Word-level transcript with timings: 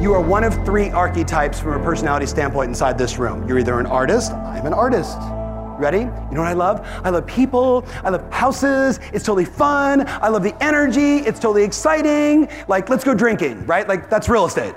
You 0.00 0.14
are 0.14 0.20
one 0.20 0.44
of 0.44 0.54
three 0.64 0.90
archetypes 0.90 1.58
from 1.58 1.72
a 1.72 1.84
personality 1.84 2.26
standpoint 2.26 2.68
inside 2.68 2.96
this 2.96 3.18
room. 3.18 3.48
You're 3.48 3.58
either 3.58 3.80
an 3.80 3.86
artist, 3.86 4.30
I'm 4.30 4.64
an 4.64 4.72
artist. 4.72 5.18
Ready? 5.76 5.98
You 5.98 6.04
know 6.30 6.40
what 6.40 6.46
I 6.46 6.52
love? 6.52 6.86
I 7.04 7.10
love 7.10 7.26
people. 7.26 7.84
I 8.04 8.10
love 8.10 8.32
houses. 8.32 9.00
It's 9.12 9.24
totally 9.24 9.44
fun. 9.44 10.04
I 10.06 10.28
love 10.28 10.44
the 10.44 10.54
energy. 10.62 11.16
It's 11.18 11.40
totally 11.40 11.64
exciting. 11.64 12.48
Like, 12.68 12.88
let's 12.88 13.02
go 13.02 13.12
drinking, 13.12 13.66
right? 13.66 13.88
Like, 13.88 14.08
that's 14.08 14.28
real 14.28 14.46
estate. 14.46 14.74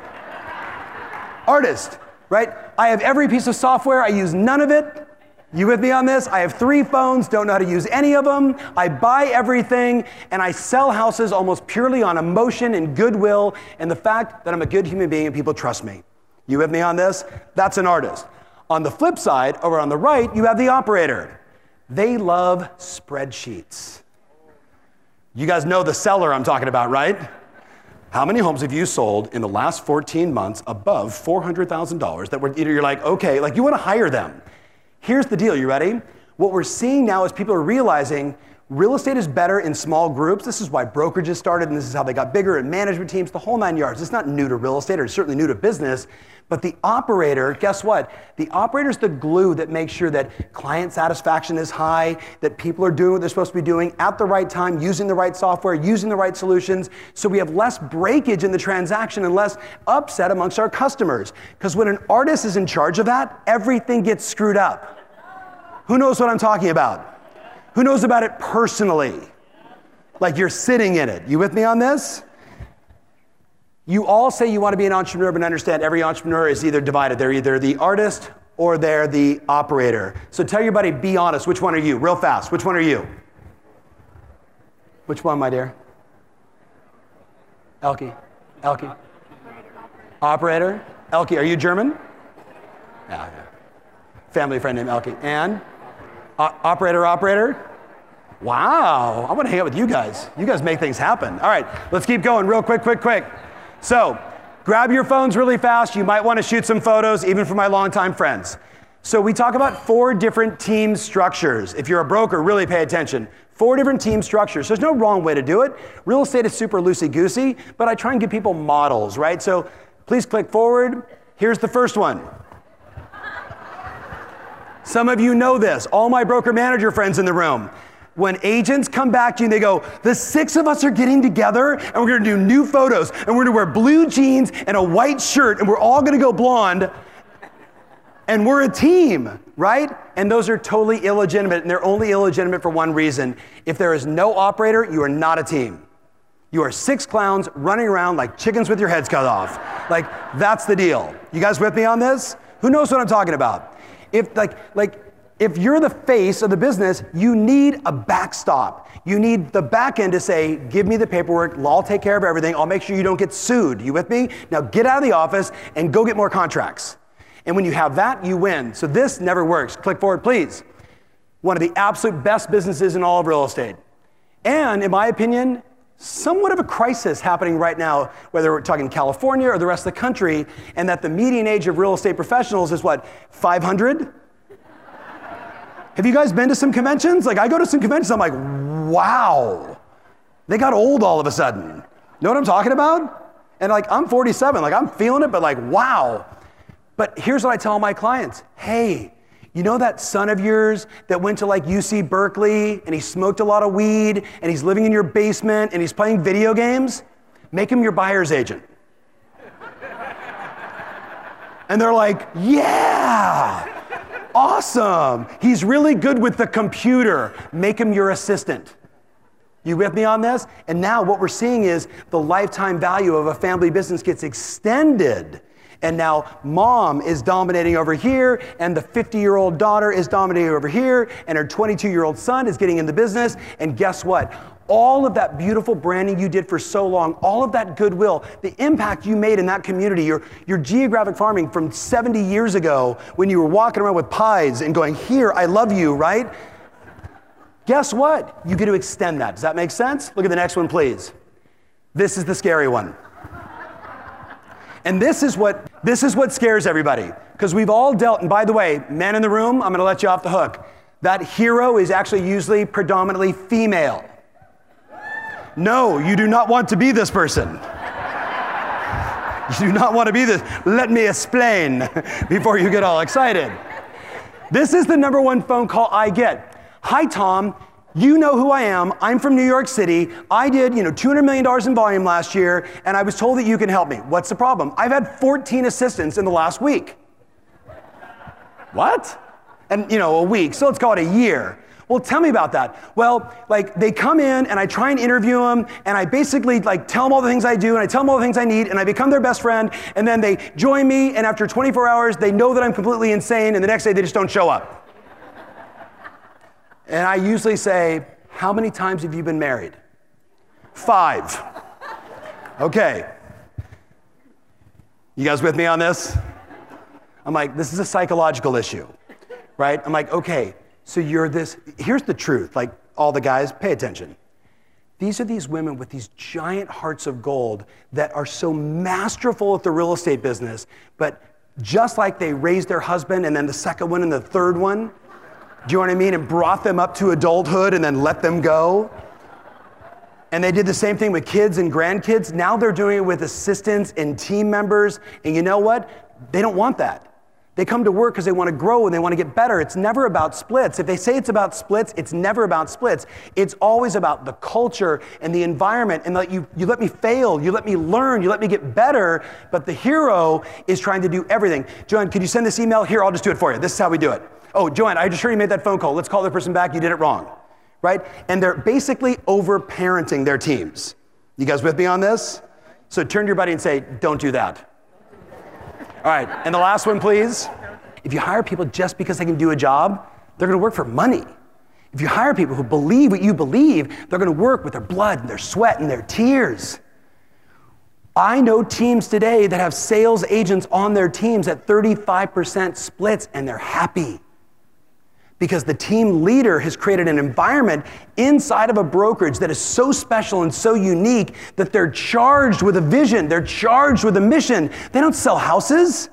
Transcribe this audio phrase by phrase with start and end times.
[1.45, 2.49] Artist, right?
[2.79, 4.01] I have every piece of software.
[4.01, 5.07] I use none of it.
[5.53, 6.27] You with me on this?
[6.27, 8.55] I have three phones, don't know how to use any of them.
[8.77, 13.95] I buy everything, and I sell houses almost purely on emotion and goodwill and the
[13.95, 16.03] fact that I'm a good human being and people trust me.
[16.47, 17.25] You with me on this?
[17.55, 18.27] That's an artist.
[18.69, 21.41] On the flip side, over on the right, you have the operator.
[21.89, 24.03] They love spreadsheets.
[25.35, 27.29] You guys know the seller I'm talking about, right?
[28.11, 32.57] How many homes have you sold in the last 14 months above $400,000 that were,
[32.57, 34.41] you're like, okay, like you want to hire them.
[35.01, 35.99] Here's the deal, you ready?
[36.37, 38.37] What we're seeing now is people are realizing
[38.71, 40.45] real estate is better in small groups.
[40.45, 43.29] This is why brokerages started, and this is how they got bigger, and management teams,
[43.29, 44.01] the whole nine yards.
[44.01, 46.07] It's not new to real estate, or it's certainly new to business.
[46.47, 48.11] But the operator, guess what?
[48.37, 52.91] The operator's the glue that makes sure that client satisfaction is high, that people are
[52.91, 55.73] doing what they're supposed to be doing at the right time, using the right software,
[55.73, 60.31] using the right solutions, so we have less breakage in the transaction and less upset
[60.31, 61.33] amongst our customers.
[61.57, 64.97] Because when an artist is in charge of that, everything gets screwed up.
[65.87, 67.10] Who knows what I'm talking about?
[67.73, 69.19] Who knows about it personally?
[70.19, 71.27] Like you're sitting in it.
[71.27, 72.23] You with me on this?
[73.85, 76.79] You all say you want to be an entrepreneur, but understand every entrepreneur is either
[76.79, 77.17] divided.
[77.17, 80.13] They're either the artist or they're the operator.
[80.29, 81.47] So tell your buddy, be honest.
[81.47, 81.97] Which one are you?
[81.97, 82.51] Real fast.
[82.51, 83.07] Which one are you?
[85.07, 85.73] Which one, my dear?
[87.81, 88.13] Elke.
[88.61, 88.95] Elke.
[90.21, 90.85] Operator.
[91.11, 91.97] Elke, are you German?
[93.09, 93.29] Yeah.
[94.29, 95.17] Family friend named Elke.
[95.23, 95.59] And?
[96.63, 97.69] Operator, operator?
[98.41, 100.27] Wow, I want to hang out with you guys.
[100.35, 101.39] You guys make things happen.
[101.39, 103.23] All right, let's keep going real quick, quick, quick.
[103.81, 104.17] So,
[104.63, 105.95] grab your phones really fast.
[105.95, 108.57] You might want to shoot some photos, even for my longtime friends.
[109.03, 111.75] So, we talk about four different team structures.
[111.75, 113.27] If you're a broker, really pay attention.
[113.51, 114.67] Four different team structures.
[114.67, 115.73] There's no wrong way to do it.
[116.05, 119.39] Real estate is super loosey goosey, but I try and give people models, right?
[119.39, 119.69] So,
[120.07, 121.03] please click forward.
[121.35, 122.27] Here's the first one.
[124.83, 127.69] Some of you know this, all my broker manager friends in the room.
[128.15, 131.21] When agents come back to you and they go, the six of us are getting
[131.21, 134.83] together and we're gonna do new photos and we're gonna wear blue jeans and a
[134.83, 136.91] white shirt and we're all gonna go blonde
[138.27, 139.89] and we're a team, right?
[140.15, 143.37] And those are totally illegitimate and they're only illegitimate for one reason.
[143.65, 145.85] If there is no operator, you are not a team.
[146.51, 149.57] You are six clowns running around like chickens with your heads cut off.
[149.89, 150.05] Like,
[150.37, 151.15] that's the deal.
[151.31, 152.35] You guys with me on this?
[152.59, 153.77] Who knows what I'm talking about?
[154.11, 155.03] If like like
[155.41, 158.87] if you're the face of the business, you need a backstop.
[159.05, 162.23] You need the back end to say, give me the paperwork, I'll take care of
[162.23, 163.81] everything, I'll make sure you don't get sued.
[163.81, 164.29] You with me?
[164.51, 166.97] Now get out of the office and go get more contracts.
[167.47, 168.75] And when you have that, you win.
[168.75, 169.75] So this never works.
[169.75, 170.63] Click forward, please.
[171.41, 173.77] One of the absolute best businesses in all of real estate.
[174.45, 175.63] And in my opinion,
[176.01, 179.93] somewhat of a crisis happening right now, whether we're talking California or the rest of
[179.93, 180.45] the country,
[180.75, 184.11] and that the median age of real estate professionals is what, 500?
[185.95, 187.25] Have you guys been to some conventions?
[187.25, 188.33] Like, I go to some conventions, I'm like,
[188.91, 189.79] wow,
[190.47, 191.83] they got old all of a sudden.
[192.21, 193.33] Know what I'm talking about?
[193.59, 196.25] And like, I'm 47, like, I'm feeling it, but like, wow.
[196.97, 199.13] But here's what I tell my clients hey,
[199.53, 203.41] you know that son of yours that went to like UC Berkeley and he smoked
[203.41, 207.03] a lot of weed and he's living in your basement and he's playing video games?
[207.51, 208.63] Make him your buyer's agent.
[211.67, 213.67] and they're like, yeah,
[214.33, 215.27] awesome.
[215.41, 217.33] He's really good with the computer.
[217.51, 218.77] Make him your assistant.
[219.63, 220.47] You with me on this?
[220.67, 225.41] And now what we're seeing is the lifetime value of a family business gets extended
[225.81, 230.49] and now mom is dominating over here, and the 50 year old daughter is dominating
[230.49, 233.37] over here, and her 22 year old son is getting in the business.
[233.59, 234.33] And guess what?
[234.71, 238.55] all of that beautiful branding you did for so long, all of that goodwill, the
[238.63, 243.29] impact you made in that community, your, your geographic farming from 70 years ago when
[243.29, 246.33] you were walking around with pies and going, Here, I love you, right?
[247.65, 248.39] Guess what?
[248.45, 249.35] You get to extend that.
[249.35, 250.11] Does that make sense?
[250.15, 251.11] Look at the next one, please.
[251.93, 252.95] This is the scary one.
[254.85, 258.45] And this is what this is what scares everybody Because we've all dealt, and by
[258.45, 260.65] the way, men in the room, I'm going to let you off the hook.
[261.01, 264.05] That hero is actually usually predominantly female.
[265.55, 267.59] No, you do not want to be this person.
[269.59, 270.41] You do not want to be this.
[270.65, 271.79] Let me explain
[272.29, 273.51] before you get all excited.
[274.49, 276.57] This is the number one phone call I get.
[276.81, 277.55] Hi, Tom.
[277.93, 278.93] You know who I am.
[279.01, 280.09] I'm from New York City.
[280.29, 283.45] I did, you know, $200 million in volume last year, and I was told that
[283.45, 283.97] you can help me.
[283.97, 284.73] What's the problem?
[284.77, 286.95] I've had 14 assistants in the last week.
[288.71, 289.19] what?
[289.69, 291.57] And, you know, a week, so let's call it a year.
[291.89, 292.93] Well, tell me about that.
[292.95, 296.87] Well, like they come in and I try and interview them and I basically like
[296.87, 298.45] tell them all the things I do and I tell them all the things I
[298.45, 301.89] need and I become their best friend and then they join me and after 24
[301.89, 304.47] hours they know that I'm completely insane and the next day they just don't show
[304.47, 304.80] up.
[306.91, 309.73] And I usually say, How many times have you been married?
[310.73, 311.41] Five.
[312.59, 313.09] Okay.
[315.15, 316.15] You guys with me on this?
[317.25, 318.87] I'm like, this is a psychological issue,
[319.57, 319.81] right?
[319.85, 324.15] I'm like, okay, so you're this, here's the truth, like all the guys, pay attention.
[324.99, 329.63] These are these women with these giant hearts of gold that are so masterful at
[329.63, 330.67] the real estate business,
[330.97, 331.21] but
[331.61, 334.91] just like they raised their husband and then the second one and the third one,
[335.67, 336.13] do you know what I mean?
[336.13, 338.89] And brought them up to adulthood and then let them go.
[340.31, 342.33] And they did the same thing with kids and grandkids.
[342.33, 344.99] Now they're doing it with assistants and team members.
[345.23, 345.89] And you know what?
[346.31, 347.07] They don't want that.
[347.55, 349.59] They come to work because they want to grow and they want to get better.
[349.59, 350.79] It's never about splits.
[350.79, 353.05] If they say it's about splits, it's never about splits.
[353.35, 357.41] It's always about the culture and the environment and that you, you let me fail,
[357.41, 359.21] you let me learn, you let me get better.
[359.51, 361.65] But the hero is trying to do everything.
[361.87, 362.85] Joanne, could you send this email?
[362.85, 363.59] Here, I'll just do it for you.
[363.59, 364.21] This is how we do it.
[364.53, 365.93] Oh, Joanne, I just heard you made that phone call.
[365.93, 366.73] Let's call the person back.
[366.73, 367.29] You did it wrong.
[367.81, 368.01] Right?
[368.27, 370.95] And they're basically over parenting their teams.
[371.37, 372.41] You guys with me on this?
[372.89, 374.69] So turn to your buddy and say, don't do that.
[376.03, 377.47] All right, and the last one, please.
[378.03, 380.07] If you hire people just because they can do a job,
[380.37, 381.23] they're gonna work for money.
[381.93, 385.19] If you hire people who believe what you believe, they're gonna work with their blood
[385.19, 386.79] and their sweat and their tears.
[388.15, 393.47] I know teams today that have sales agents on their teams at 35% splits and
[393.47, 394.19] they're happy
[395.41, 397.83] because the team leader has created an environment
[398.15, 402.77] inside of a brokerage that is so special and so unique that they're charged with
[402.77, 404.71] a vision, they're charged with a mission.
[404.91, 406.11] They don't sell houses.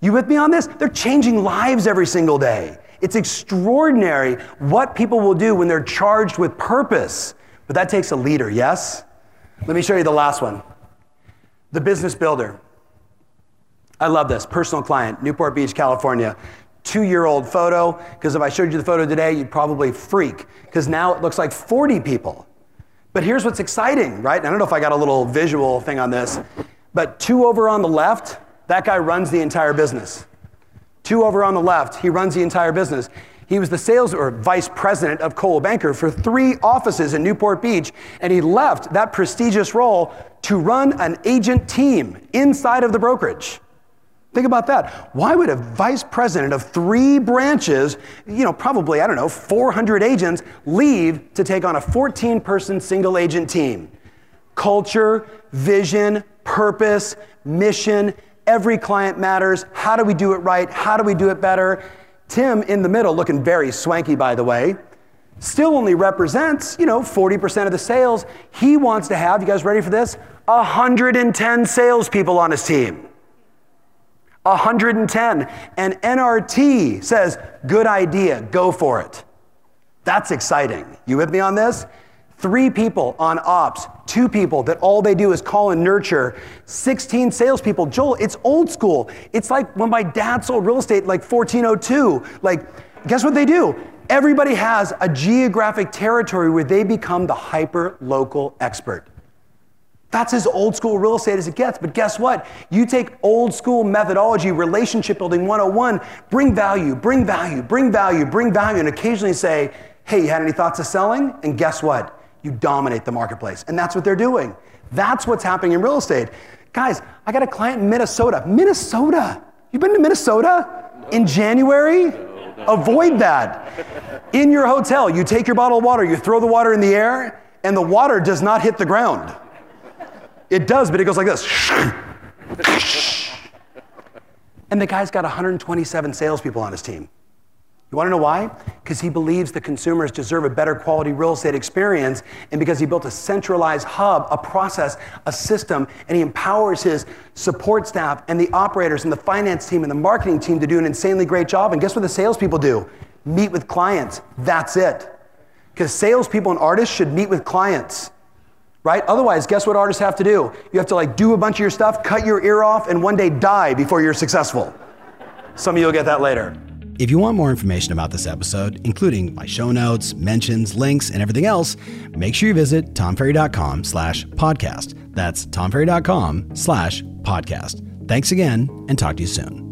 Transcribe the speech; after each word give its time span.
You 0.00 0.12
with 0.12 0.26
me 0.26 0.34
on 0.34 0.50
this? 0.50 0.66
They're 0.66 0.88
changing 0.88 1.44
lives 1.44 1.86
every 1.86 2.04
single 2.04 2.36
day. 2.36 2.76
It's 3.00 3.14
extraordinary 3.14 4.42
what 4.58 4.96
people 4.96 5.20
will 5.20 5.34
do 5.34 5.54
when 5.54 5.68
they're 5.68 5.80
charged 5.80 6.38
with 6.38 6.58
purpose. 6.58 7.36
But 7.68 7.74
that 7.76 7.88
takes 7.88 8.10
a 8.10 8.16
leader, 8.16 8.50
yes? 8.50 9.04
Let 9.68 9.76
me 9.76 9.82
show 9.82 9.96
you 9.96 10.02
the 10.02 10.10
last 10.10 10.42
one. 10.42 10.64
The 11.70 11.80
business 11.80 12.16
builder. 12.16 12.60
I 14.00 14.08
love 14.08 14.28
this. 14.28 14.44
Personal 14.44 14.82
client, 14.82 15.22
Newport 15.22 15.54
Beach, 15.54 15.76
California 15.76 16.36
two 16.84 17.02
year 17.02 17.24
old 17.24 17.48
photo, 17.48 17.92
because 18.12 18.36
if 18.36 18.42
I 18.42 18.48
showed 18.48 18.70
you 18.70 18.78
the 18.78 18.84
photo 18.84 19.04
today, 19.04 19.32
you'd 19.32 19.50
probably 19.50 19.90
freak, 19.90 20.46
because 20.62 20.86
now 20.86 21.12
it 21.14 21.22
looks 21.22 21.38
like 21.38 21.50
40 21.50 21.98
people. 22.00 22.46
But 23.12 23.24
here's 23.24 23.44
what's 23.44 23.60
exciting, 23.60 24.22
right? 24.22 24.40
I 24.40 24.50
don't 24.50 24.58
know 24.58 24.64
if 24.64 24.72
I 24.72 24.80
got 24.80 24.92
a 24.92 24.96
little 24.96 25.24
visual 25.24 25.80
thing 25.80 25.98
on 25.98 26.10
this, 26.10 26.38
but 26.92 27.18
two 27.18 27.46
over 27.46 27.68
on 27.68 27.82
the 27.82 27.88
left, 27.88 28.38
that 28.68 28.84
guy 28.84 28.98
runs 28.98 29.30
the 29.30 29.40
entire 29.40 29.72
business. 29.72 30.26
Two 31.02 31.24
over 31.24 31.44
on 31.44 31.54
the 31.54 31.60
left, 31.60 32.00
he 32.00 32.08
runs 32.08 32.34
the 32.34 32.42
entire 32.42 32.72
business. 32.72 33.10
He 33.46 33.58
was 33.58 33.68
the 33.68 33.78
sales 33.78 34.14
or 34.14 34.30
vice 34.30 34.68
president 34.68 35.20
of 35.20 35.34
Coldwell 35.34 35.60
Banker 35.60 35.94
for 35.94 36.10
three 36.10 36.56
offices 36.62 37.14
in 37.14 37.22
Newport 37.22 37.60
Beach, 37.60 37.92
and 38.20 38.32
he 38.32 38.40
left 38.40 38.92
that 38.92 39.12
prestigious 39.12 39.74
role 39.74 40.14
to 40.42 40.58
run 40.58 40.98
an 41.00 41.18
agent 41.24 41.68
team 41.68 42.16
inside 42.32 42.84
of 42.84 42.92
the 42.92 42.98
brokerage. 42.98 43.60
Think 44.34 44.46
about 44.46 44.66
that. 44.66 45.14
Why 45.14 45.36
would 45.36 45.48
a 45.48 45.54
vice 45.54 46.02
president 46.02 46.52
of 46.52 46.64
three 46.64 47.20
branches, 47.20 47.96
you 48.26 48.42
know, 48.42 48.52
probably, 48.52 49.00
I 49.00 49.06
don't 49.06 49.14
know, 49.14 49.28
400 49.28 50.02
agents, 50.02 50.42
leave 50.66 51.32
to 51.34 51.44
take 51.44 51.64
on 51.64 51.76
a 51.76 51.80
14 51.80 52.40
person 52.40 52.80
single 52.80 53.16
agent 53.16 53.48
team? 53.48 53.90
Culture, 54.56 55.28
vision, 55.52 56.24
purpose, 56.42 57.14
mission, 57.44 58.12
every 58.48 58.76
client 58.76 59.20
matters. 59.20 59.66
How 59.72 59.94
do 59.94 60.02
we 60.02 60.14
do 60.14 60.32
it 60.32 60.38
right? 60.38 60.68
How 60.68 60.96
do 60.96 61.04
we 61.04 61.14
do 61.14 61.30
it 61.30 61.40
better? 61.40 61.88
Tim 62.26 62.62
in 62.64 62.82
the 62.82 62.88
middle, 62.88 63.14
looking 63.14 63.44
very 63.44 63.70
swanky, 63.70 64.16
by 64.16 64.34
the 64.34 64.42
way, 64.42 64.74
still 65.38 65.76
only 65.76 65.94
represents, 65.94 66.76
you 66.80 66.86
know, 66.86 67.00
40% 67.02 67.66
of 67.66 67.72
the 67.72 67.78
sales. 67.78 68.26
He 68.50 68.76
wants 68.76 69.06
to 69.08 69.16
have, 69.16 69.40
you 69.40 69.46
guys 69.46 69.64
ready 69.64 69.80
for 69.80 69.90
this? 69.90 70.16
110 70.46 71.66
salespeople 71.66 72.36
on 72.36 72.50
his 72.50 72.64
team. 72.64 73.08
110. 74.44 75.48
And 75.76 75.94
NRT 76.02 77.02
says, 77.02 77.38
good 77.66 77.86
idea, 77.86 78.42
go 78.50 78.70
for 78.70 79.00
it. 79.00 79.24
That's 80.04 80.30
exciting. 80.30 80.96
You 81.06 81.16
with 81.16 81.30
me 81.30 81.40
on 81.40 81.54
this? 81.54 81.86
Three 82.38 82.68
people 82.68 83.16
on 83.18 83.38
ops, 83.42 83.86
two 84.06 84.28
people 84.28 84.62
that 84.64 84.78
all 84.78 85.00
they 85.00 85.14
do 85.14 85.32
is 85.32 85.40
call 85.40 85.70
and 85.70 85.82
nurture, 85.82 86.38
16 86.66 87.30
salespeople. 87.30 87.86
Joel, 87.86 88.16
it's 88.16 88.36
old 88.44 88.68
school. 88.68 89.08
It's 89.32 89.50
like 89.50 89.74
when 89.76 89.88
my 89.88 90.02
dad 90.02 90.44
sold 90.44 90.66
real 90.66 90.78
estate 90.78 91.06
like 91.06 91.22
1402. 91.22 92.22
Like, 92.42 93.06
guess 93.06 93.24
what 93.24 93.34
they 93.34 93.46
do? 93.46 93.74
Everybody 94.10 94.54
has 94.54 94.92
a 95.00 95.08
geographic 95.08 95.90
territory 95.90 96.50
where 96.50 96.64
they 96.64 96.84
become 96.84 97.26
the 97.26 97.34
hyper 97.34 97.96
local 98.02 98.54
expert. 98.60 99.06
That's 100.14 100.32
as 100.32 100.46
old 100.46 100.76
school 100.76 100.96
real 100.96 101.16
estate 101.16 101.40
as 101.40 101.48
it 101.48 101.56
gets. 101.56 101.76
But 101.76 101.92
guess 101.92 102.20
what? 102.20 102.46
You 102.70 102.86
take 102.86 103.14
old 103.24 103.52
school 103.52 103.82
methodology, 103.82 104.52
relationship 104.52 105.18
building 105.18 105.44
101, 105.44 106.00
bring 106.30 106.54
value, 106.54 106.94
bring 106.94 107.26
value, 107.26 107.62
bring 107.62 107.90
value, 107.90 108.24
bring 108.24 108.52
value, 108.52 108.78
and 108.78 108.88
occasionally 108.88 109.32
say, 109.32 109.74
hey, 110.04 110.20
you 110.20 110.28
had 110.28 110.40
any 110.40 110.52
thoughts 110.52 110.78
of 110.78 110.86
selling? 110.86 111.34
And 111.42 111.58
guess 111.58 111.82
what? 111.82 112.22
You 112.42 112.52
dominate 112.52 113.04
the 113.04 113.10
marketplace. 113.10 113.64
And 113.66 113.76
that's 113.76 113.96
what 113.96 114.04
they're 114.04 114.14
doing. 114.14 114.54
That's 114.92 115.26
what's 115.26 115.42
happening 115.42 115.72
in 115.72 115.82
real 115.82 115.96
estate. 115.96 116.28
Guys, 116.72 117.02
I 117.26 117.32
got 117.32 117.42
a 117.42 117.48
client 117.48 117.82
in 117.82 117.90
Minnesota. 117.90 118.44
Minnesota. 118.46 119.42
You've 119.72 119.82
been 119.82 119.94
to 119.94 119.98
Minnesota 119.98 120.92
in 121.10 121.26
January? 121.26 122.12
Avoid 122.68 123.18
that. 123.18 124.30
In 124.32 124.52
your 124.52 124.68
hotel, 124.68 125.10
you 125.10 125.24
take 125.24 125.48
your 125.48 125.56
bottle 125.56 125.78
of 125.78 125.82
water, 125.82 126.04
you 126.04 126.16
throw 126.16 126.38
the 126.38 126.46
water 126.46 126.72
in 126.72 126.80
the 126.80 126.94
air, 126.94 127.42
and 127.64 127.76
the 127.76 127.82
water 127.82 128.20
does 128.20 128.42
not 128.42 128.62
hit 128.62 128.78
the 128.78 128.86
ground. 128.86 129.34
It 130.54 130.68
does, 130.68 130.88
but 130.88 131.00
it 131.00 131.04
goes 131.04 131.16
like 131.16 131.26
this. 131.26 131.44
and 134.70 134.80
the 134.80 134.86
guy's 134.86 135.10
got 135.10 135.24
127 135.24 136.14
salespeople 136.14 136.62
on 136.62 136.70
his 136.70 136.80
team. 136.80 137.08
You 137.90 137.96
want 137.96 138.06
to 138.06 138.10
know 138.10 138.18
why? 138.18 138.46
Because 138.84 139.00
he 139.00 139.08
believes 139.08 139.50
the 139.50 139.60
consumers 139.60 140.12
deserve 140.12 140.44
a 140.44 140.50
better 140.50 140.76
quality 140.76 141.10
real 141.10 141.32
estate 141.32 141.56
experience, 141.56 142.22
and 142.52 142.60
because 142.60 142.78
he 142.78 142.86
built 142.86 143.04
a 143.04 143.10
centralized 143.10 143.84
hub, 143.84 144.28
a 144.30 144.38
process, 144.38 144.96
a 145.26 145.32
system, 145.32 145.88
and 146.06 146.14
he 146.14 146.22
empowers 146.22 146.84
his 146.84 147.04
support 147.34 147.88
staff 147.88 148.22
and 148.28 148.38
the 148.38 148.48
operators 148.52 149.02
and 149.02 149.12
the 149.12 149.16
finance 149.16 149.68
team 149.68 149.82
and 149.82 149.90
the 149.90 149.96
marketing 149.96 150.38
team 150.38 150.60
to 150.60 150.68
do 150.68 150.78
an 150.78 150.86
insanely 150.86 151.24
great 151.24 151.48
job. 151.48 151.72
And 151.72 151.80
guess 151.80 151.96
what 151.96 152.02
the 152.02 152.08
salespeople 152.08 152.60
do? 152.60 152.88
Meet 153.24 153.50
with 153.50 153.66
clients. 153.66 154.20
That's 154.38 154.76
it. 154.76 155.10
Because 155.72 155.92
salespeople 155.92 156.52
and 156.52 156.60
artists 156.60 156.94
should 156.94 157.12
meet 157.12 157.28
with 157.28 157.44
clients 157.44 158.12
right? 158.84 159.02
Otherwise, 159.06 159.46
guess 159.46 159.66
what 159.66 159.76
artists 159.76 160.00
have 160.00 160.14
to 160.16 160.24
do? 160.24 160.52
You 160.72 160.78
have 160.78 160.86
to 160.86 160.94
like 160.94 161.16
do 161.16 161.32
a 161.32 161.36
bunch 161.36 161.56
of 161.56 161.60
your 161.60 161.70
stuff, 161.70 162.02
cut 162.02 162.24
your 162.24 162.44
ear 162.44 162.62
off, 162.62 162.88
and 162.88 163.02
one 163.02 163.16
day 163.16 163.30
die 163.30 163.74
before 163.74 164.00
you're 164.00 164.14
successful. 164.14 164.72
Some 165.56 165.74
of 165.74 165.80
you 165.80 165.86
will 165.86 165.92
get 165.92 166.04
that 166.04 166.20
later. 166.20 166.56
If 166.98 167.10
you 167.10 167.18
want 167.18 167.36
more 167.36 167.50
information 167.50 167.92
about 167.92 168.12
this 168.12 168.24
episode, 168.24 168.80
including 168.84 169.34
my 169.34 169.46
show 169.46 169.72
notes, 169.72 170.14
mentions, 170.14 170.76
links, 170.76 171.10
and 171.10 171.20
everything 171.20 171.44
else, 171.44 171.76
make 172.10 172.36
sure 172.36 172.48
you 172.48 172.54
visit 172.54 172.94
tomferry.com 172.94 173.82
slash 173.82 174.24
podcast. 174.26 174.94
That's 175.12 175.44
tomferry.com 175.46 176.54
slash 176.54 177.02
podcast. 177.22 178.08
Thanks 178.08 178.30
again, 178.30 178.68
and 178.88 178.96
talk 178.96 179.16
to 179.16 179.22
you 179.22 179.26
soon. 179.26 179.63